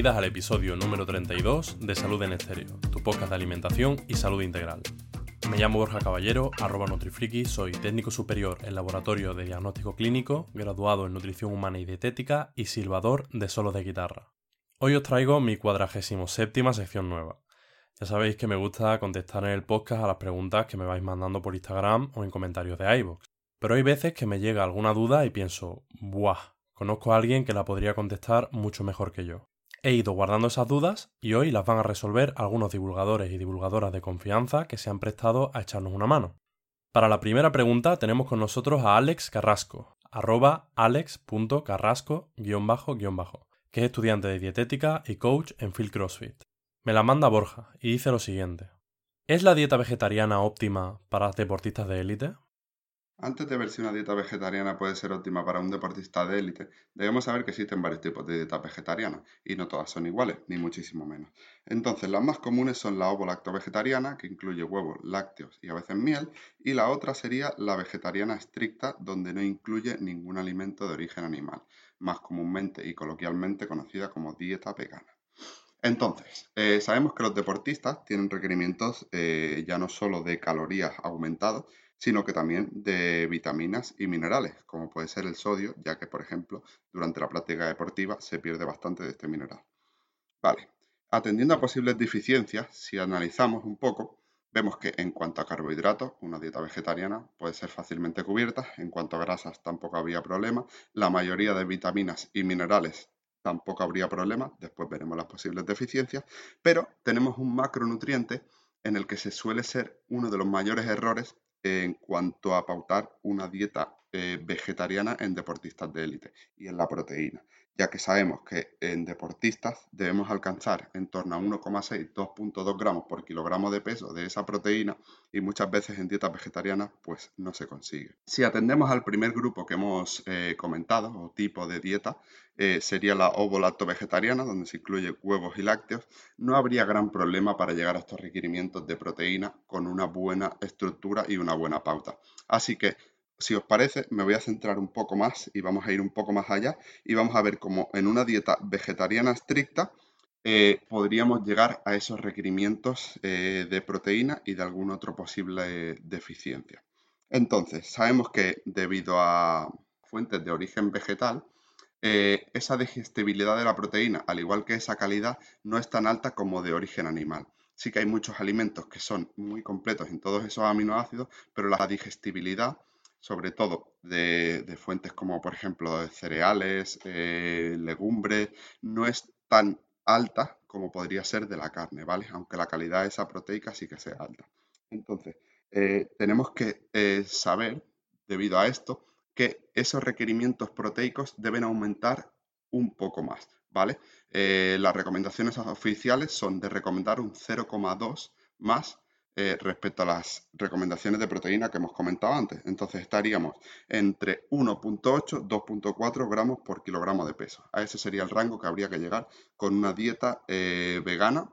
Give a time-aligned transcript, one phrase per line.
[0.00, 4.40] Bienvenidas al episodio número 32 de Salud en Estéreo, tu podcast de alimentación y salud
[4.40, 4.80] integral.
[5.50, 11.04] Me llamo Borja Caballero, arroba Nutrifriki, soy técnico superior en laboratorio de diagnóstico clínico, graduado
[11.04, 14.32] en nutrición humana y dietética y silbador de solos de guitarra.
[14.78, 17.38] Hoy os traigo mi cuadragésimo séptima sección nueva.
[18.00, 21.02] Ya sabéis que me gusta contestar en el podcast a las preguntas que me vais
[21.02, 23.26] mandando por Instagram o en comentarios de iVoox.
[23.58, 26.54] Pero hay veces que me llega alguna duda y pienso, ¡buah!
[26.72, 29.49] Conozco a alguien que la podría contestar mucho mejor que yo.
[29.82, 33.92] He ido guardando esas dudas y hoy las van a resolver algunos divulgadores y divulgadoras
[33.92, 36.36] de confianza que se han prestado a echarnos una mano.
[36.92, 44.28] Para la primera pregunta tenemos con nosotros a Alex Carrasco, arroba alex.carrasco-bajo, que es estudiante
[44.28, 46.42] de dietética y coach en Phil CrossFit.
[46.84, 48.68] Me la manda Borja y dice lo siguiente.
[49.26, 52.34] ¿Es la dieta vegetariana óptima para deportistas de élite?
[53.22, 56.70] Antes de ver si una dieta vegetariana puede ser óptima para un deportista de élite,
[56.94, 60.56] debemos saber que existen varios tipos de dietas vegetarianas y no todas son iguales, ni
[60.56, 61.30] muchísimo menos.
[61.66, 66.30] Entonces, las más comunes son la ovo-lacto-vegetariana, que incluye huevos, lácteos y a veces miel,
[66.64, 71.62] y la otra sería la vegetariana estricta, donde no incluye ningún alimento de origen animal,
[71.98, 75.14] más comúnmente y coloquialmente conocida como dieta vegana.
[75.82, 81.66] Entonces, eh, sabemos que los deportistas tienen requerimientos eh, ya no solo de calorías aumentados,
[82.00, 86.22] sino que también de vitaminas y minerales, como puede ser el sodio, ya que, por
[86.22, 89.62] ejemplo, durante la práctica deportiva se pierde bastante de este mineral.
[90.40, 90.70] Vale,
[91.10, 94.18] atendiendo a posibles deficiencias, si analizamos un poco,
[94.50, 99.16] vemos que en cuanto a carbohidratos, una dieta vegetariana puede ser fácilmente cubierta, en cuanto
[99.16, 103.10] a grasas tampoco habría problema, la mayoría de vitaminas y minerales
[103.42, 106.24] tampoco habría problema, después veremos las posibles deficiencias,
[106.62, 108.42] pero tenemos un macronutriente
[108.84, 113.10] en el que se suele ser uno de los mayores errores en cuanto a pautar
[113.22, 117.42] una dieta eh, vegetariana en deportistas de élite y en la proteína,
[117.80, 123.24] ya que sabemos que en deportistas debemos alcanzar en torno a 1,6, 2.2 gramos por
[123.24, 124.98] kilogramo de peso de esa proteína
[125.32, 128.16] y muchas veces en dieta vegetariana pues no se consigue.
[128.26, 132.18] Si atendemos al primer grupo que hemos eh, comentado o tipo de dieta,
[132.58, 137.56] eh, sería la ovo-lacto vegetariana, donde se incluye huevos y lácteos, no habría gran problema
[137.56, 142.18] para llegar a estos requerimientos de proteína con una buena estructura y una buena pauta.
[142.46, 142.98] Así que
[143.40, 146.10] si os parece, me voy a centrar un poco más y vamos a ir un
[146.10, 149.92] poco más allá y vamos a ver cómo en una dieta vegetariana estricta
[150.44, 156.82] eh, podríamos llegar a esos requerimientos eh, de proteína y de algún otro posible deficiencia.
[157.28, 159.72] Entonces, sabemos que debido a
[160.02, 161.44] fuentes de origen vegetal,
[162.02, 166.30] eh, esa digestibilidad de la proteína, al igual que esa calidad, no es tan alta
[166.32, 167.46] como de origen animal.
[167.74, 171.86] Sí que hay muchos alimentos que son muy completos en todos esos aminoácidos, pero la
[171.86, 172.78] digestibilidad
[173.20, 178.48] sobre todo de, fuentes como por ejemplo de cereales, eh, legumbres,
[178.80, 182.26] no es tan alta como podría ser de la carne, ¿vale?
[182.32, 184.48] Aunque la calidad de esa proteica sí que sea alta.
[184.90, 185.36] Entonces,
[185.70, 187.84] eh, tenemos que eh, saber,
[188.26, 189.04] debido a esto,
[189.34, 192.32] que esos requerimientos proteicos deben aumentar
[192.70, 193.98] un poco más, ¿vale?
[194.32, 199.00] las recomendaciones oficiales son de recomendar un 0,2 más
[199.42, 202.60] eh, respecto a las recomendaciones de proteína que hemos comentado antes.
[202.66, 203.56] Entonces estaríamos
[203.88, 207.64] entre 1.8 2.4 gramos por kilogramo de peso.
[207.72, 211.50] A ese sería el rango que habría que llegar con una dieta eh, vegana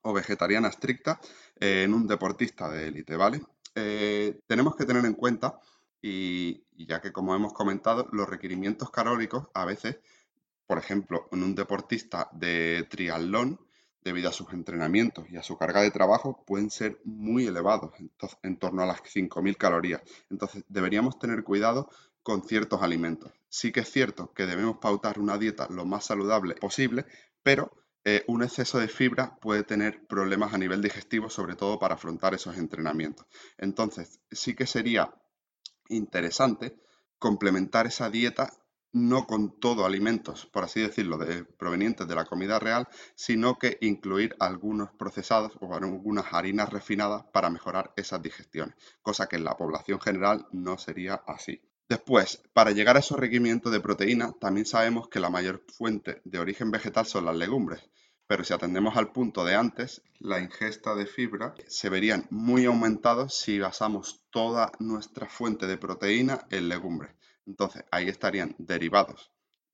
[0.00, 1.20] o vegetariana estricta
[1.60, 3.42] eh, en un deportista de élite, ¿vale?
[4.46, 5.58] tenemos que tener en cuenta,
[6.02, 9.98] y, y ya que como hemos comentado, los requerimientos calóricos a veces,
[10.66, 13.58] por ejemplo, en un deportista de triatlón,
[14.04, 17.92] debido a sus entrenamientos y a su carga de trabajo, pueden ser muy elevados,
[18.42, 20.02] en torno a las 5.000 calorías.
[20.30, 21.88] Entonces, deberíamos tener cuidado
[22.22, 23.32] con ciertos alimentos.
[23.48, 27.06] Sí que es cierto que debemos pautar una dieta lo más saludable posible,
[27.42, 27.72] pero
[28.04, 32.34] eh, un exceso de fibra puede tener problemas a nivel digestivo, sobre todo para afrontar
[32.34, 33.26] esos entrenamientos.
[33.58, 35.14] Entonces, sí que sería
[35.88, 36.76] interesante
[37.18, 38.52] complementar esa dieta
[38.92, 41.18] no con todo alimentos, por así decirlo,
[41.58, 47.50] provenientes de la comida real, sino que incluir algunos procesados o algunas harinas refinadas para
[47.50, 51.60] mejorar esas digestiones, cosa que en la población general no sería así.
[51.88, 56.38] Después, para llegar a esos requerimientos de proteína, también sabemos que la mayor fuente de
[56.38, 57.82] origen vegetal son las legumbres,
[58.26, 63.34] pero si atendemos al punto de antes, la ingesta de fibra se verían muy aumentados
[63.34, 67.14] si basamos toda nuestra fuente de proteína en legumbres.
[67.46, 69.32] Entonces, ahí estarían derivados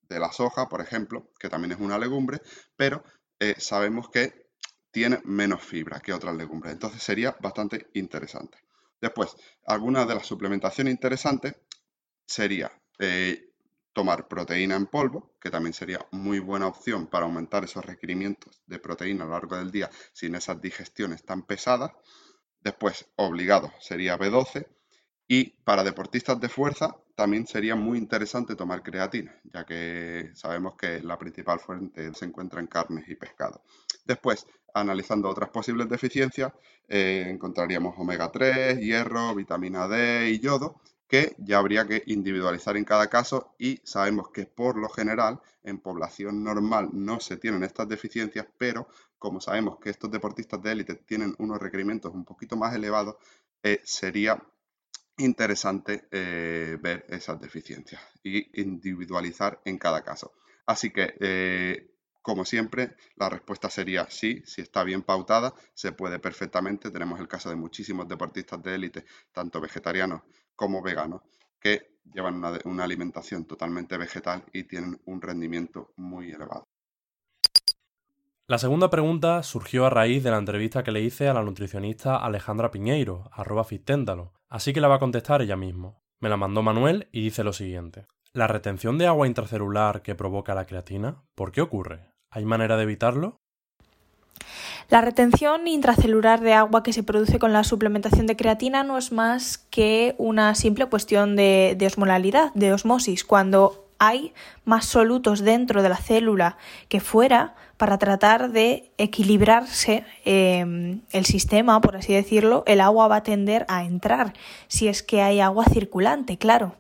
[0.09, 2.41] de la soja, por ejemplo, que también es una legumbre,
[2.77, 3.05] pero
[3.39, 4.49] eh, sabemos que
[4.91, 6.73] tiene menos fibra que otras legumbres.
[6.73, 8.59] Entonces sería bastante interesante.
[9.01, 9.37] Después,
[9.67, 11.55] alguna de las suplementaciones interesantes
[12.27, 13.53] sería eh,
[13.93, 18.79] tomar proteína en polvo, que también sería muy buena opción para aumentar esos requerimientos de
[18.79, 21.93] proteína a lo largo del día sin esas digestiones tan pesadas.
[22.61, 24.67] Después, obligado, sería B12.
[25.29, 31.01] Y para deportistas de fuerza también sería muy interesante tomar creatina, ya que sabemos que
[31.01, 33.61] la principal fuente se encuentra en carnes y pescado.
[34.05, 36.53] Después, analizando otras posibles deficiencias,
[36.87, 42.85] eh, encontraríamos omega 3, hierro, vitamina D y yodo, que ya habría que individualizar en
[42.85, 47.89] cada caso y sabemos que por lo general en población normal no se tienen estas
[47.89, 48.87] deficiencias, pero
[49.19, 53.17] como sabemos que estos deportistas de élite tienen unos requerimientos un poquito más elevados,
[53.65, 54.41] eh, sería
[55.19, 60.33] interesante eh, ver esas deficiencias y individualizar en cada caso.
[60.67, 61.91] Así que, eh,
[62.23, 66.91] como siempre, la respuesta sería sí, si está bien pautada, se puede perfectamente.
[66.91, 70.23] Tenemos el caso de muchísimos deportistas de élite, tanto vegetarianos
[70.55, 71.23] como veganos,
[71.61, 76.69] que llevan una, alimentación totalmente vegetal y tienen un rendimiento muy elevado.
[78.47, 82.17] La segunda pregunta surgió a raíz de la entrevista que le hice a la nutricionista
[82.17, 86.01] Alejandra Piñeiro, arroba Fisténdalo, así que la va a contestar ella mismo.
[86.21, 88.07] Me la mandó Manuel y dice lo siguiente.
[88.33, 91.23] ¿La retención de agua intracelular que provoca la creatina?
[91.35, 92.13] ¿Por qué ocurre?
[92.31, 93.41] ¿Hay manera de evitarlo?
[94.91, 99.13] La retención intracelular de agua que se produce con la suplementación de creatina no es
[99.13, 103.25] más que una simple cuestión de, de osmolalidad, de osmosis.
[103.25, 104.33] Cuando hay
[104.65, 106.57] más solutos dentro de la célula
[106.89, 113.17] que fuera para tratar de equilibrarse em, el sistema, por así decirlo, el agua va
[113.17, 114.35] a tender a entrar
[114.67, 116.77] si es que hay agua circulante, claro.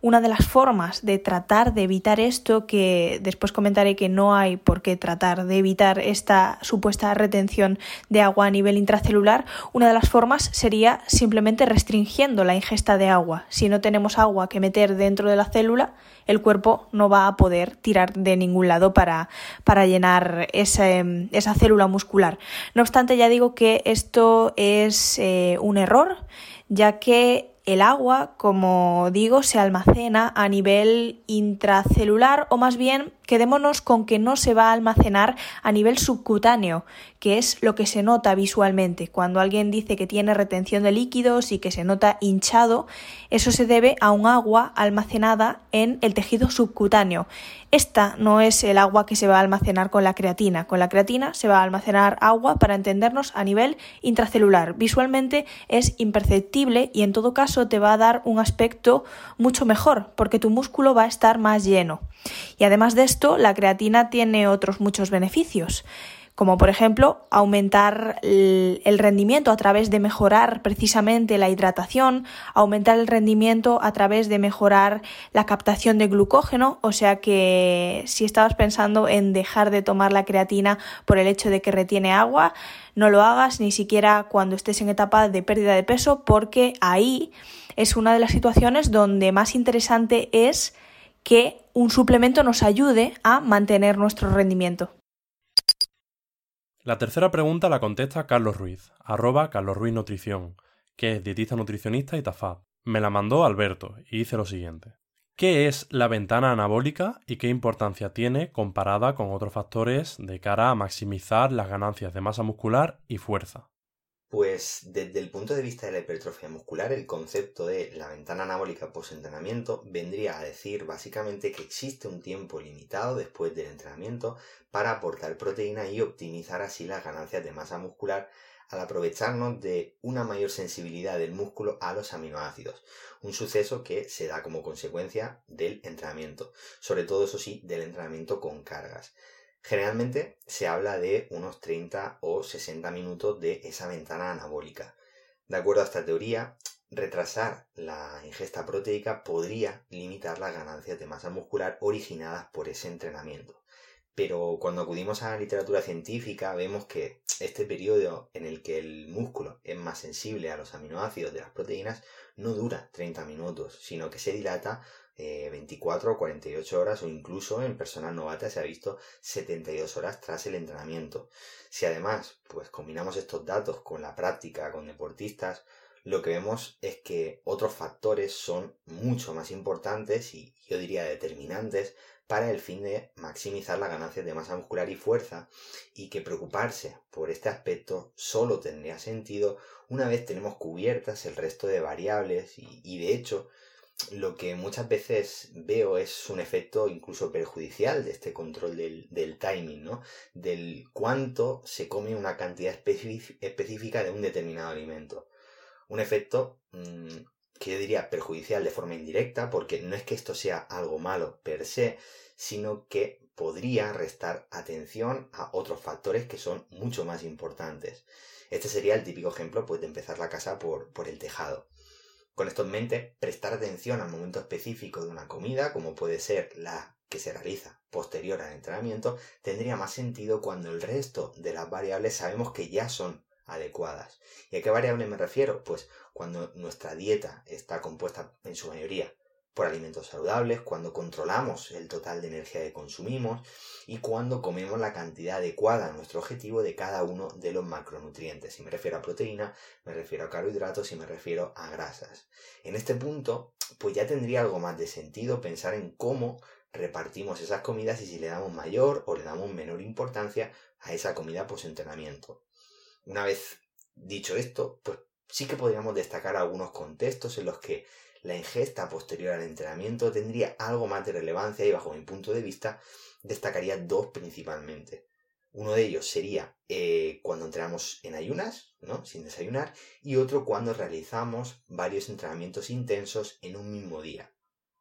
[0.00, 4.56] Una de las formas de tratar de evitar esto, que después comentaré que no hay
[4.56, 7.78] por qué tratar de evitar esta supuesta retención
[8.08, 13.08] de agua a nivel intracelular, una de las formas sería simplemente restringiendo la ingesta de
[13.08, 13.44] agua.
[13.48, 15.94] Si no tenemos agua que meter dentro de la célula,
[16.26, 19.28] el cuerpo no va a poder tirar de ningún lado para,
[19.64, 22.38] para llenar esa célula muscular.
[22.74, 26.16] No obstante, ya digo que esto es eh, un error,
[26.68, 33.82] ya que el agua, como digo, se almacena a nivel intracelular o más bien quedémonos
[33.82, 36.84] con que no se va a almacenar a nivel subcutáneo,
[37.18, 39.08] que es lo que se nota visualmente.
[39.08, 42.86] Cuando alguien dice que tiene retención de líquidos y que se nota hinchado,
[43.30, 47.26] eso se debe a un agua almacenada en el tejido subcutáneo.
[47.72, 50.66] Esta no es el agua que se va a almacenar con la creatina.
[50.66, 54.74] Con la creatina se va a almacenar agua para entendernos a nivel intracelular.
[54.74, 59.04] Visualmente es imperceptible y en todo caso te va a dar un aspecto
[59.38, 62.00] mucho mejor porque tu músculo va a estar más lleno.
[62.58, 65.84] Y además de esto, la creatina tiene otros muchos beneficios
[66.36, 73.06] como por ejemplo aumentar el rendimiento a través de mejorar precisamente la hidratación, aumentar el
[73.06, 75.00] rendimiento a través de mejorar
[75.32, 80.26] la captación de glucógeno, o sea que si estabas pensando en dejar de tomar la
[80.26, 82.52] creatina por el hecho de que retiene agua,
[82.94, 87.32] no lo hagas ni siquiera cuando estés en etapa de pérdida de peso porque ahí
[87.76, 90.74] es una de las situaciones donde más interesante es
[91.22, 94.90] que un suplemento nos ayude a mantener nuestro rendimiento.
[96.86, 100.54] La tercera pregunta la contesta Carlos Ruiz, arroba Carlos Ruiz Nutrición,
[100.94, 102.58] que es dietista nutricionista y TAFAD.
[102.84, 104.94] Me la mandó Alberto y dice lo siguiente.
[105.34, 110.70] ¿Qué es la ventana anabólica y qué importancia tiene comparada con otros factores de cara
[110.70, 113.68] a maximizar las ganancias de masa muscular y fuerza?
[114.28, 118.42] Pues desde el punto de vista de la hipertrofia muscular, el concepto de la ventana
[118.42, 124.36] anabólica post-entrenamiento vendría a decir básicamente que existe un tiempo limitado después del entrenamiento
[124.72, 128.28] para aportar proteína y optimizar así las ganancias de masa muscular
[128.68, 132.82] al aprovecharnos de una mayor sensibilidad del músculo a los aminoácidos,
[133.22, 138.40] un suceso que se da como consecuencia del entrenamiento, sobre todo eso sí, del entrenamiento
[138.40, 139.14] con cargas.
[139.68, 144.94] Generalmente se habla de unos 30 o 60 minutos de esa ventana anabólica.
[145.48, 146.56] De acuerdo a esta teoría,
[146.88, 153.60] retrasar la ingesta proteica podría limitar las ganancias de masa muscular originadas por ese entrenamiento.
[154.14, 159.08] Pero cuando acudimos a la literatura científica vemos que este periodo en el que el
[159.08, 162.04] músculo es más sensible a los aminoácidos de las proteínas
[162.36, 164.82] no dura 30 minutos, sino que se dilata
[165.18, 170.46] 24 o 48 horas o incluso en personas novatas se ha visto 72 horas tras
[170.46, 171.28] el entrenamiento.
[171.70, 175.64] Si además pues combinamos estos datos con la práctica con deportistas,
[176.04, 181.94] lo que vemos es que otros factores son mucho más importantes y yo diría determinantes
[182.26, 185.48] para el fin de maximizar las ganancias de masa muscular y fuerza
[185.94, 189.58] y que preocuparse por este aspecto solo tendría sentido
[189.88, 193.48] una vez tenemos cubiertas el resto de variables y, y de hecho
[194.12, 199.84] lo que muchas veces veo es un efecto incluso perjudicial de este control del, timing,
[199.84, 200.02] ¿no?
[200.34, 205.28] Del cuánto se come una cantidad específica de un determinado alimento.
[205.88, 207.16] Un efecto mm,
[207.58, 211.40] que yo diría perjudicial de forma indirecta, porque no es que esto sea algo malo
[211.42, 211.98] per se,
[212.36, 218.04] sino que podría restar atención a otros factores que son mucho más importantes.
[218.50, 221.66] Este sería el típico ejemplo pues, de empezar la casa por, por el tejado.
[222.36, 226.52] Con esto en mente, prestar atención al momento específico de una comida, como puede ser
[226.54, 231.70] la que se realiza posterior al entrenamiento, tendría más sentido cuando el resto de las
[231.70, 234.20] variables sabemos que ya son adecuadas.
[234.50, 235.64] ¿Y a qué variable me refiero?
[235.64, 239.10] Pues cuando nuestra dieta está compuesta en su mayoría
[239.56, 243.40] por alimentos saludables, cuando controlamos el total de energía que consumimos
[243.86, 248.52] y cuando comemos la cantidad adecuada a nuestro objetivo de cada uno de los macronutrientes.
[248.52, 249.54] Si me refiero a proteína,
[249.86, 252.28] me refiero a carbohidratos y me refiero a grasas.
[252.64, 256.38] En este punto, pues ya tendría algo más de sentido pensar en cómo
[256.70, 261.14] repartimos esas comidas y si le damos mayor o le damos menor importancia a esa
[261.14, 262.44] comida post-entrenamiento.
[263.06, 263.56] Una vez
[263.94, 264.98] dicho esto, pues
[265.28, 267.86] sí que podríamos destacar algunos contextos en los que
[268.22, 272.42] la ingesta posterior al entrenamiento tendría algo más de relevancia y bajo mi punto de
[272.42, 272.80] vista
[273.22, 275.06] destacaría dos principalmente.
[275.52, 279.06] Uno de ellos sería eh, cuando entrenamos en ayunas, ¿no?
[279.06, 284.34] Sin desayunar, y otro cuando realizamos varios entrenamientos intensos en un mismo día.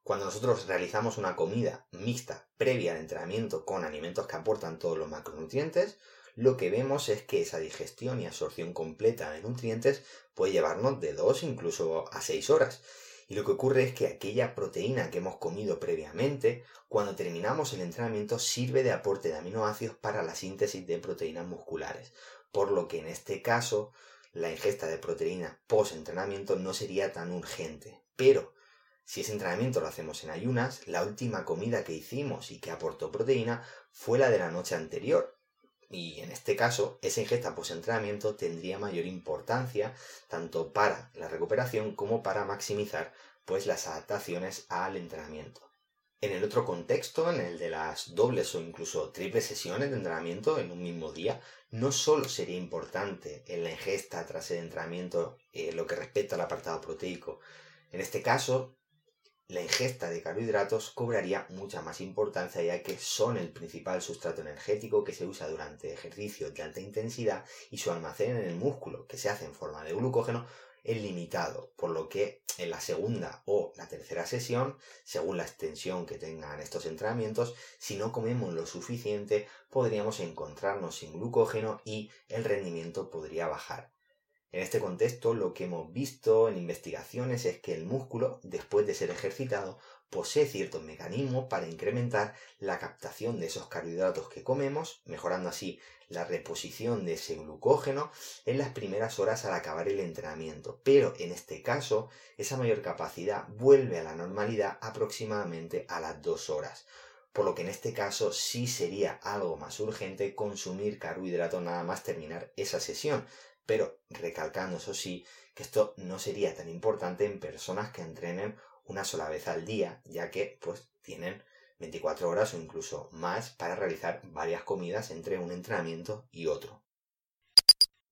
[0.03, 5.09] Cuando nosotros realizamos una comida mixta previa al entrenamiento con alimentos que aportan todos los
[5.09, 5.97] macronutrientes,
[6.35, 11.13] lo que vemos es que esa digestión y absorción completa de nutrientes puede llevarnos de
[11.13, 12.81] 2 incluso a 6 horas.
[13.27, 17.81] Y lo que ocurre es que aquella proteína que hemos comido previamente, cuando terminamos el
[17.81, 22.13] entrenamiento, sirve de aporte de aminoácidos para la síntesis de proteínas musculares.
[22.51, 23.93] Por lo que en este caso,
[24.33, 28.01] la ingesta de proteína post-entrenamiento no sería tan urgente.
[28.15, 28.53] Pero,
[29.05, 33.11] si ese entrenamiento lo hacemos en ayunas, la última comida que hicimos y que aportó
[33.11, 35.34] proteína fue la de la noche anterior,
[35.89, 39.93] y en este caso, esa ingesta post-entrenamiento tendría mayor importancia
[40.27, 43.13] tanto para la recuperación como para maximizar
[43.45, 45.61] pues, las adaptaciones al entrenamiento.
[46.21, 50.59] En el otro contexto, en el de las dobles o incluso triples sesiones de entrenamiento
[50.59, 55.71] en un mismo día, no solo sería importante en la ingesta tras el entrenamiento eh,
[55.73, 57.39] lo que respecta al apartado proteico,
[57.91, 58.75] en este caso
[59.47, 65.03] la ingesta de carbohidratos cobraría mucha más importancia ya que son el principal sustrato energético
[65.03, 69.17] que se usa durante ejercicios de alta intensidad y su almacén en el músculo, que
[69.17, 70.47] se hace en forma de glucógeno,
[70.83, 76.05] es limitado, por lo que en la segunda o la tercera sesión, según la extensión
[76.05, 82.43] que tengan estos entrenamientos, si no comemos lo suficiente, podríamos encontrarnos sin glucógeno y el
[82.43, 83.94] rendimiento podría bajar.
[84.55, 88.93] En este contexto, lo que hemos visto en investigaciones es que el músculo, después de
[88.93, 89.77] ser ejercitado,
[90.09, 96.23] posee ciertos mecanismos para incrementar la captación de esos carbohidratos que comemos, mejorando así la
[96.23, 98.09] reposición de ese glucógeno
[98.45, 100.79] en las primeras horas al acabar el entrenamiento.
[100.85, 102.07] Pero en este caso,
[102.37, 106.85] esa mayor capacidad vuelve a la normalidad aproximadamente a las dos horas.
[107.33, 112.03] Por lo que en este caso sí sería algo más urgente consumir carbohidratos nada más
[112.03, 113.25] terminar esa sesión,
[113.65, 118.55] pero recalcando eso sí que esto no sería tan importante en personas que entrenen
[118.85, 121.41] una sola vez al día, ya que pues tienen
[121.79, 126.81] 24 horas o incluso más para realizar varias comidas entre un entrenamiento y otro.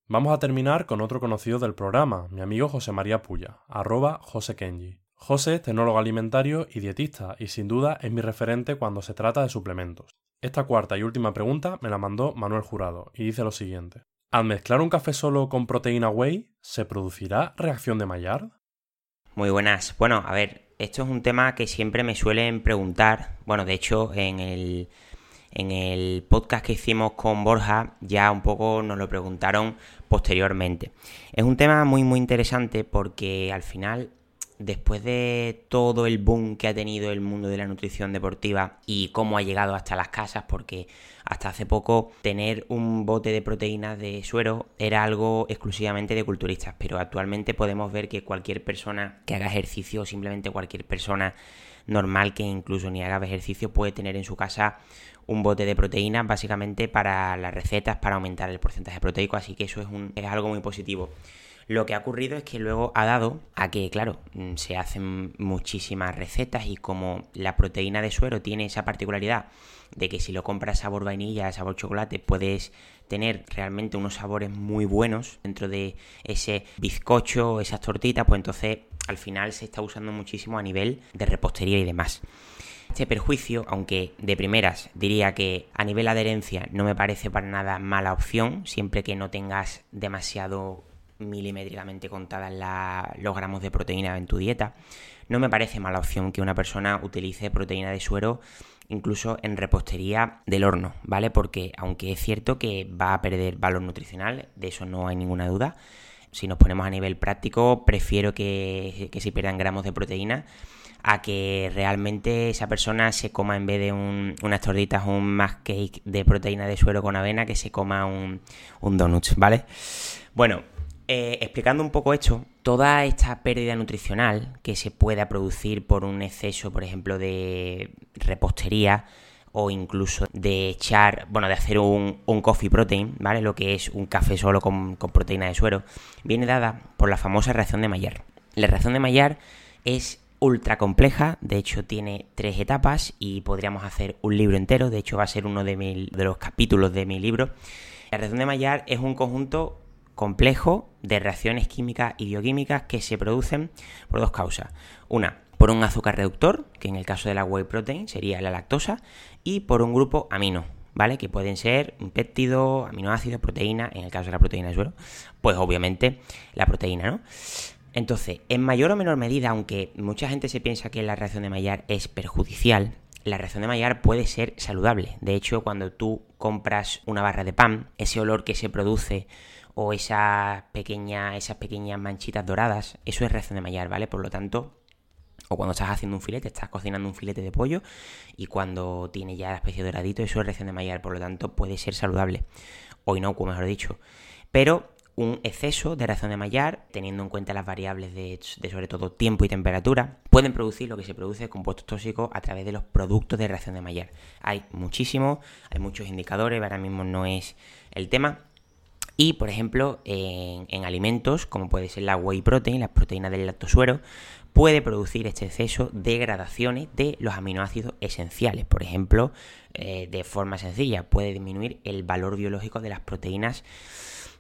[0.08, 4.56] Vamos a terminar con otro conocido del programa, mi amigo José María Puya, arroba José
[4.56, 5.00] Kenji.
[5.16, 9.42] José es tecnólogo alimentario y dietista y sin duda es mi referente cuando se trata
[9.42, 10.18] de suplementos.
[10.42, 14.04] Esta cuarta y última pregunta me la mandó Manuel Jurado y dice lo siguiente.
[14.34, 18.50] Al mezclar un café solo con proteína whey, ¿se producirá reacción de Maillard?
[19.36, 19.96] Muy buenas.
[20.00, 23.38] Bueno, a ver, esto es un tema que siempre me suelen preguntar.
[23.46, 24.90] Bueno, de hecho, en el,
[25.52, 29.76] en el podcast que hicimos con Borja ya un poco nos lo preguntaron
[30.08, 30.94] posteriormente.
[31.32, 34.10] Es un tema muy muy interesante porque al final
[34.66, 39.10] después de todo el boom que ha tenido el mundo de la nutrición deportiva y
[39.10, 40.88] cómo ha llegado hasta las casas, porque
[41.26, 46.76] hasta hace poco tener un bote de proteínas de suero era algo exclusivamente de culturistas,
[46.78, 51.36] pero actualmente podemos ver que cualquier persona que haga ejercicio o simplemente cualquier persona
[51.86, 54.80] normal que incluso ni haga ejercicio puede tener en su casa
[55.26, 59.66] un bote de proteínas básicamente para las recetas para aumentar el porcentaje proteico así que
[59.66, 61.10] eso es, un, es algo muy positivo
[61.68, 65.34] lo que ha ocurrido es que luego ha dado a que, claro, mm, se hacen
[65.38, 69.48] muchísimas recetas y como la proteína de suero tiene esa particularidad
[69.96, 72.72] de que si lo compras sabor vainilla, sabor chocolate, puedes
[73.08, 79.18] tener realmente unos sabores muy buenos dentro de ese bizcocho, esas tortitas, pues entonces al
[79.18, 82.22] final se está usando muchísimo a nivel de repostería y demás.
[82.90, 87.80] Este perjuicio, aunque de primeras diría que a nivel adherencia no me parece para nada
[87.80, 90.84] mala opción, siempre que no tengas demasiado
[91.20, 92.54] milimétricamente contadas
[93.20, 94.76] los gramos de proteína en tu dieta,
[95.30, 98.42] no me parece mala opción que una persona utilice proteína de suero
[98.90, 101.30] incluso en repostería del horno, ¿vale?
[101.30, 105.48] Porque aunque es cierto que va a perder valor nutricional, de eso no hay ninguna
[105.48, 105.76] duda,
[106.32, 110.46] si nos ponemos a nivel práctico, prefiero que, se pierdan gramos de proteína
[111.06, 116.02] a que realmente esa persona se coma en vez de unas torditas, un más cake
[116.06, 118.40] de proteína de suero con avena, que se coma un,
[118.80, 119.66] un donut, ¿vale?
[120.34, 120.64] Bueno,
[121.08, 126.22] eh, explicando un poco esto, toda esta pérdida nutricional que se pueda producir por un
[126.22, 129.06] exceso, por ejemplo, de repostería
[129.52, 133.42] o incluso de echar, bueno, de hacer un, coffee protein, ¿vale?
[133.42, 135.84] Lo que es un café solo con, proteína de suero,
[136.24, 138.22] viene dada por la famosa reacción de Maillard.
[138.56, 139.38] La reacción de Maillard
[139.86, 145.00] es ultra compleja, de hecho tiene tres etapas y podríamos hacer un libro entero, de
[145.00, 145.76] hecho va a ser uno de,
[146.12, 147.52] de los capítulos de mi libro.
[148.10, 149.83] La reacción de Maillard es un conjunto
[150.16, 153.72] complejo de reacciones químicas y bioquímicas que se producen
[154.10, 154.72] por dos causas.
[155.08, 158.52] Una, por un azúcar reductor, que en el caso de la whey protein sería la
[158.52, 159.02] lactosa,
[159.44, 161.18] y por un grupo amino, ¿vale?
[161.18, 164.94] Que pueden ser un péptido, aminoácido, proteína, en el caso de la proteína de suelo,
[165.42, 166.20] pues obviamente
[166.54, 167.20] la proteína, ¿no?
[167.94, 171.50] Entonces, en mayor o menor medida, aunque mucha gente se piensa que la reacción de
[171.50, 172.94] Maillard es perjudicial,
[173.24, 175.18] la reacción de Maillard puede ser saludable.
[175.22, 179.28] De hecho, cuando tú compras una barra de pan, ese olor que se produce
[179.76, 184.08] o esas pequeñas, esas pequeñas manchitas doradas, eso es reacción de Maillard, ¿vale?
[184.08, 184.80] Por lo tanto,
[185.50, 187.82] o cuando estás haciendo un filete, estás cocinando un filete de pollo
[188.38, 191.56] y cuando tiene ya la especie doradito, eso es reacción de Maillard, por lo tanto
[191.56, 192.46] puede ser saludable.
[193.06, 194.00] O inocuo, mejor dicho.
[194.52, 198.88] Pero un exceso de reacción de Maillard, teniendo en cuenta las variables de, de, sobre
[198.88, 202.72] todo tiempo y temperatura, pueden producir lo que se produce compuestos tóxicos a través de
[202.72, 204.10] los productos de reacción de Maillard.
[204.42, 207.56] Hay muchísimos, hay muchos indicadores, ahora mismo no es
[207.92, 208.40] el tema,
[209.16, 214.00] y, por ejemplo, en, alimentos, como puede ser la whey protein, las proteínas del lactosuero,
[214.54, 218.66] puede producir este exceso degradaciones de los aminoácidos esenciales.
[218.66, 219.32] Por ejemplo,
[219.74, 223.64] eh, de forma sencilla, puede disminuir el valor biológico de las proteínas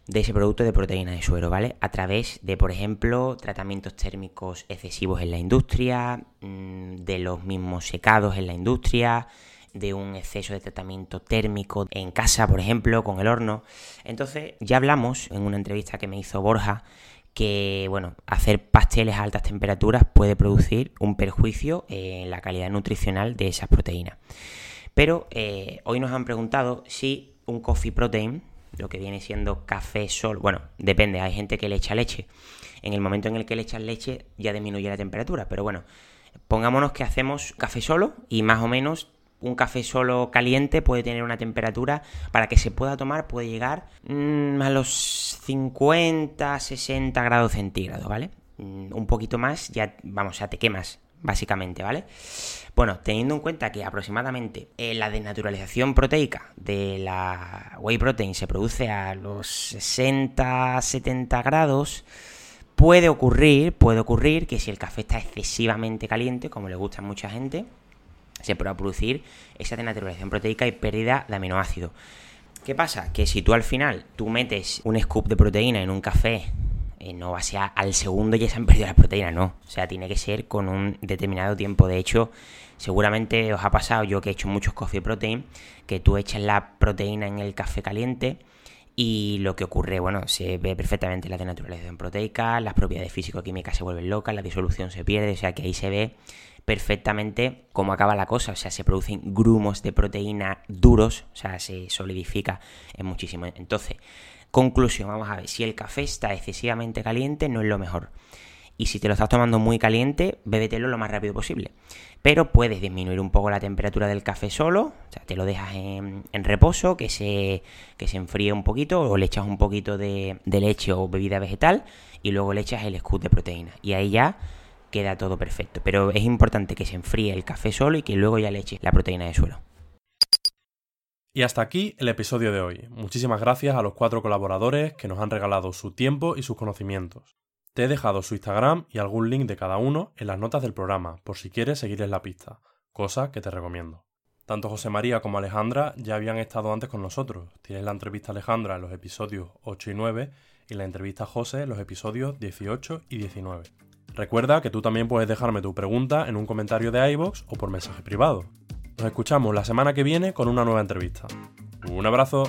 [0.07, 1.77] de ese producto de proteína de suero, ¿vale?
[1.79, 7.87] A través de, por ejemplo, tratamientos térmicos excesivos en la industria, mm, de los mismos
[7.87, 9.27] secados en la industria,
[9.73, 13.63] de un exceso de tratamiento térmico en casa, por ejemplo, con el horno.
[14.03, 16.83] Entonces, ya hablamos en una entrevista que me hizo Borja
[17.33, 23.35] que, bueno, hacer pasteles a altas temperaturas puede producir un perjuicio en la calidad nutricional
[23.35, 24.17] de esas proteínas.
[24.93, 28.43] Pero eh, hoy nos han preguntado si un coffee protein,
[28.77, 32.27] lo que viene siendo café solo, bueno, depende, hay gente que le echa leche.
[32.81, 35.83] En el momento en el que le echas leche ya disminuye la temperatura, pero bueno,
[36.47, 39.09] pongámonos que hacemos café solo y más o menos
[39.43, 42.01] un café solo caliente puede tener una temperatura
[42.31, 48.31] para que se pueda tomar, puede llegar mm, a los 50, 60 grados centígrados, ¿vale?
[48.57, 52.05] Mm, un poquito más, ya, vamos, ya te quemas, básicamente, ¿vale?
[52.75, 58.47] Bueno, teniendo en cuenta que aproximadamente eh, la desnaturalización proteica de la whey protein se
[58.47, 62.05] produce a los 60, 70 grados,
[62.75, 67.05] puede ocurrir, puede ocurrir que si el café está excesivamente caliente, como le gusta a
[67.05, 67.65] mucha gente,
[68.43, 69.23] se puede producir
[69.57, 71.91] esa denaturalización proteica y pérdida de aminoácidos.
[72.63, 73.11] ¿Qué pasa?
[73.11, 76.53] Que si tú al final tú metes un scoop de proteína en un café,
[76.99, 79.55] eh, no va a ser al segundo ya se han perdido las proteínas, no.
[79.65, 81.87] O sea, tiene que ser con un determinado tiempo.
[81.87, 82.31] De hecho,
[82.77, 85.43] seguramente os ha pasado, yo que he hecho muchos coffee protein,
[85.85, 88.37] que tú echas la proteína en el café caliente
[88.95, 93.83] y lo que ocurre, bueno, se ve perfectamente la denaturalización proteica, las propiedades físico-químicas se
[93.83, 96.15] vuelven locas, la disolución se pierde, o sea que ahí se ve
[96.65, 98.53] perfectamente cómo acaba la cosa.
[98.53, 102.59] O sea, se producen grumos de proteína duros, o sea, se solidifica
[102.93, 103.45] en muchísimo.
[103.45, 103.97] Entonces,
[104.51, 108.11] conclusión, vamos a ver, si el café está excesivamente caliente, no es lo mejor.
[108.75, 111.71] Y si te lo estás tomando muy caliente, bébetelo lo más rápido posible.
[112.23, 115.75] Pero puedes disminuir un poco la temperatura del café solo, o sea, te lo dejas
[115.75, 117.61] en, reposo, que se,
[117.97, 121.37] que se enfríe un poquito, o le echas un poquito de, de leche o bebida
[121.37, 121.83] vegetal,
[122.23, 123.73] y luego le echas el scoop de proteína.
[123.83, 124.37] Y ahí ya
[124.93, 125.81] queda todo perfecto.
[125.83, 128.79] Pero es importante que se enfríe el café solo y que luego ya le eche
[128.81, 129.59] la proteína de suelo.
[131.33, 132.87] Y hasta aquí el episodio de hoy.
[132.91, 137.35] Muchísimas gracias a los cuatro colaboradores que nos han regalado su tiempo y sus conocimientos.
[137.73, 140.75] Te he dejado su Instagram y algún link de cada uno en las notas del
[140.75, 142.59] programa, por si quieres seguirles la pista,
[142.91, 144.05] cosa que te recomiendo.
[144.45, 147.49] Tanto José María como Alejandra ya habían estado antes con nosotros.
[147.63, 150.31] Tienes la entrevista a Alejandra en los episodios 8 y 9
[150.69, 153.63] y la entrevista a José en los episodios 18 y 19.
[154.15, 157.69] Recuerda que tú también puedes dejarme tu pregunta en un comentario de iVoox o por
[157.69, 158.45] mensaje privado.
[158.97, 161.27] Nos escuchamos la semana que viene con una nueva entrevista.
[161.89, 162.43] Un abrazo.